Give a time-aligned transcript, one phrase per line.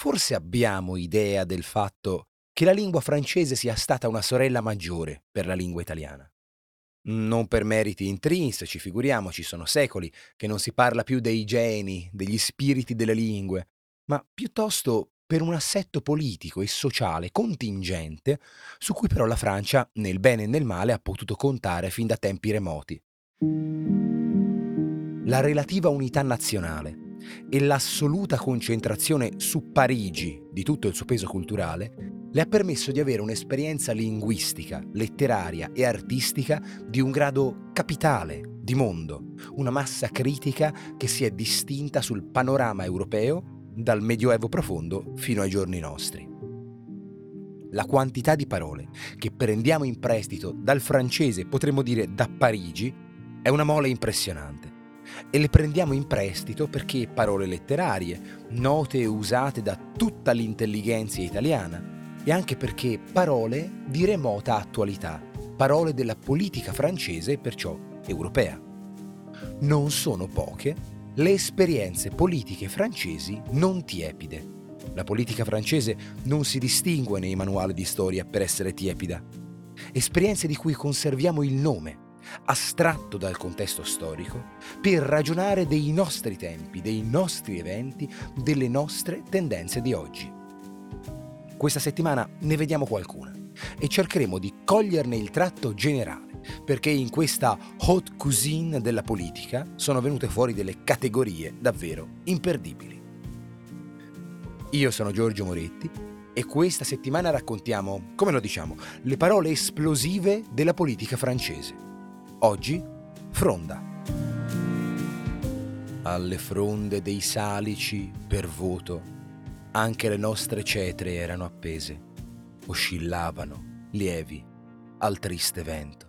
[0.00, 5.44] Forse abbiamo idea del fatto che la lingua francese sia stata una sorella maggiore per
[5.44, 6.26] la lingua italiana.
[7.08, 12.38] Non per meriti intrinseci, figuriamoci, sono secoli che non si parla più dei geni, degli
[12.38, 13.68] spiriti delle lingue,
[14.06, 18.40] ma piuttosto per un assetto politico e sociale contingente
[18.78, 22.16] su cui però la Francia, nel bene e nel male, ha potuto contare fin da
[22.16, 22.98] tempi remoti.
[25.26, 27.09] La relativa unità nazionale,
[27.48, 33.00] e l'assoluta concentrazione su Parigi di tutto il suo peso culturale le ha permesso di
[33.00, 40.72] avere un'esperienza linguistica, letteraria e artistica di un grado capitale di mondo, una massa critica
[40.96, 43.42] che si è distinta sul panorama europeo
[43.74, 46.28] dal Medioevo profondo fino ai giorni nostri.
[47.72, 52.92] La quantità di parole che prendiamo in prestito dal francese, potremmo dire da Parigi,
[53.42, 54.69] è una mole impressionante
[55.30, 62.32] e le prendiamo in prestito perché parole letterarie, note usate da tutta l'intelligenza italiana e
[62.32, 65.22] anche perché parole di remota attualità,
[65.56, 68.60] parole della politica francese e perciò europea.
[69.60, 74.58] Non sono poche le esperienze politiche francesi non tiepide.
[74.94, 79.22] La politica francese non si distingue nei manuali di storia per essere tiepida.
[79.92, 82.08] Esperienze di cui conserviamo il nome
[82.44, 84.42] astratto dal contesto storico,
[84.80, 90.30] per ragionare dei nostri tempi, dei nostri eventi, delle nostre tendenze di oggi.
[91.56, 93.32] Questa settimana ne vediamo qualcuna
[93.78, 100.00] e cercheremo di coglierne il tratto generale, perché in questa haute cuisine della politica sono
[100.00, 102.98] venute fuori delle categorie davvero imperdibili.
[104.70, 105.90] Io sono Giorgio Moretti
[106.32, 111.89] e questa settimana raccontiamo, come lo diciamo, le parole esplosive della politica francese.
[112.42, 112.82] Oggi
[113.32, 113.82] fronda.
[116.04, 119.02] Alle fronde dei salici per voto,
[119.72, 122.00] anche le nostre cetre erano appese,
[122.64, 124.42] oscillavano, lievi,
[125.00, 126.08] al triste vento.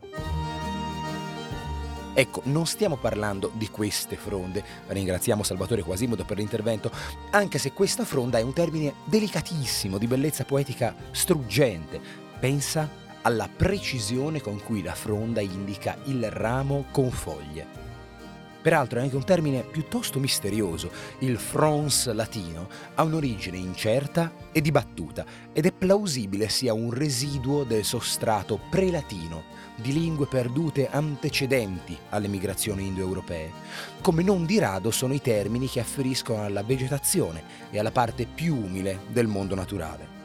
[2.13, 6.91] Ecco, non stiamo parlando di queste fronde, ringraziamo Salvatore Quasimodo per l'intervento,
[7.31, 11.99] anche se questa fronda è un termine delicatissimo, di bellezza poetica struggente.
[12.39, 12.89] Pensa
[13.23, 17.81] alla precisione con cui la fronda indica il ramo con foglie.
[18.61, 20.91] Peraltro è anche un termine piuttosto misterioso.
[21.19, 27.83] Il frons latino ha un'origine incerta e dibattuta ed è plausibile sia un residuo del
[27.83, 33.51] sostrato prelatino di lingue perdute antecedenti alle migrazioni indoeuropee,
[34.01, 38.55] come non di rado sono i termini che afferiscono alla vegetazione e alla parte più
[38.55, 40.20] umile del mondo naturale.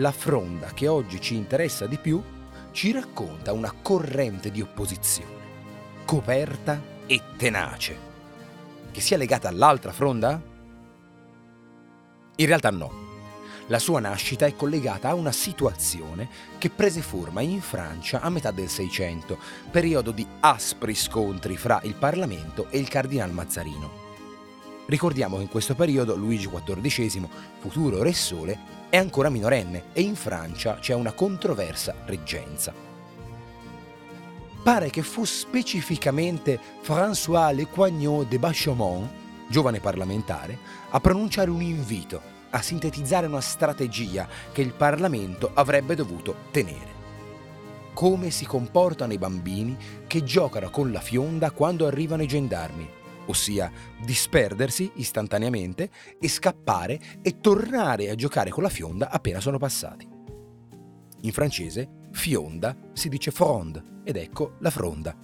[0.00, 2.22] La fronda che oggi ci interessa di più
[2.72, 7.98] ci racconta una corrente di opposizione, coperta e tenace.
[8.90, 10.40] Che sia legata all'altra fronda?
[12.36, 13.08] In realtà no.
[13.66, 18.52] La sua nascita è collegata a una situazione che prese forma in Francia a metà
[18.52, 19.38] del Seicento,
[19.70, 23.99] periodo di aspri scontri fra il Parlamento e il cardinal Mazzarino.
[24.90, 27.28] Ricordiamo che in questo periodo Luigi XIV,
[27.60, 28.58] futuro re sole,
[28.88, 32.74] è ancora minorenne e in Francia c'è una controversa reggenza.
[34.64, 39.08] Pare che fu specificamente François Lecoignot de Bachaumont,
[39.48, 40.58] giovane parlamentare,
[40.90, 42.20] a pronunciare un invito
[42.50, 46.98] a sintetizzare una strategia che il Parlamento avrebbe dovuto tenere.
[47.94, 49.76] Come si comportano i bambini
[50.08, 52.98] che giocano con la fionda quando arrivano i gendarmi?
[53.30, 53.70] Ossia
[54.04, 55.90] disperdersi istantaneamente
[56.20, 60.06] e scappare e tornare a giocare con la fionda appena sono passati.
[61.22, 65.16] In francese fionda si dice fronde ed ecco la fronda.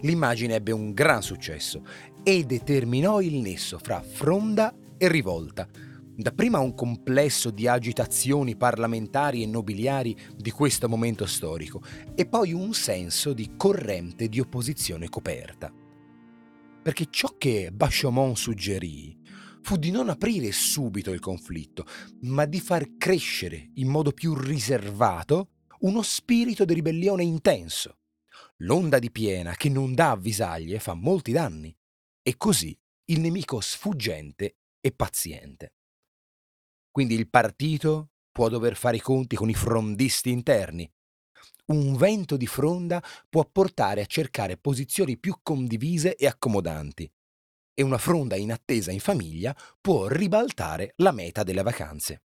[0.00, 1.82] L'immagine ebbe un gran successo
[2.22, 5.68] e determinò il nesso fra fronda e rivolta,
[6.14, 11.82] dapprima un complesso di agitazioni parlamentari e nobiliari di questo momento storico
[12.14, 15.81] e poi un senso di corrente di opposizione coperta.
[16.82, 19.16] Perché ciò che Bachaumont suggerì
[19.62, 21.86] fu di non aprire subito il conflitto,
[22.22, 25.50] ma di far crescere in modo più riservato
[25.80, 27.98] uno spirito di ribellione intenso.
[28.58, 31.74] L'onda di piena che non dà avvisaglie fa molti danni
[32.20, 32.76] e così
[33.06, 35.74] il nemico sfuggente e paziente.
[36.90, 40.90] Quindi il partito può dover fare i conti con i frondisti interni.
[41.66, 47.10] Un vento di fronda può portare a cercare posizioni più condivise e accomodanti.
[47.74, 52.22] E una fronda in attesa in famiglia può ribaltare la meta delle vacanze.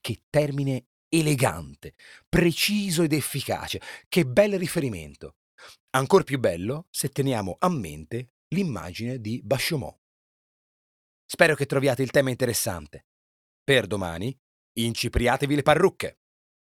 [0.00, 1.94] Che termine elegante,
[2.28, 3.80] preciso ed efficace.
[4.08, 5.36] Che bel riferimento.
[5.90, 9.98] Ancor più bello se teniamo a mente l'immagine di Bachaumont.
[11.24, 13.06] Spero che troviate il tema interessante.
[13.62, 14.36] Per domani,
[14.74, 16.18] incipriatevi le parrucche.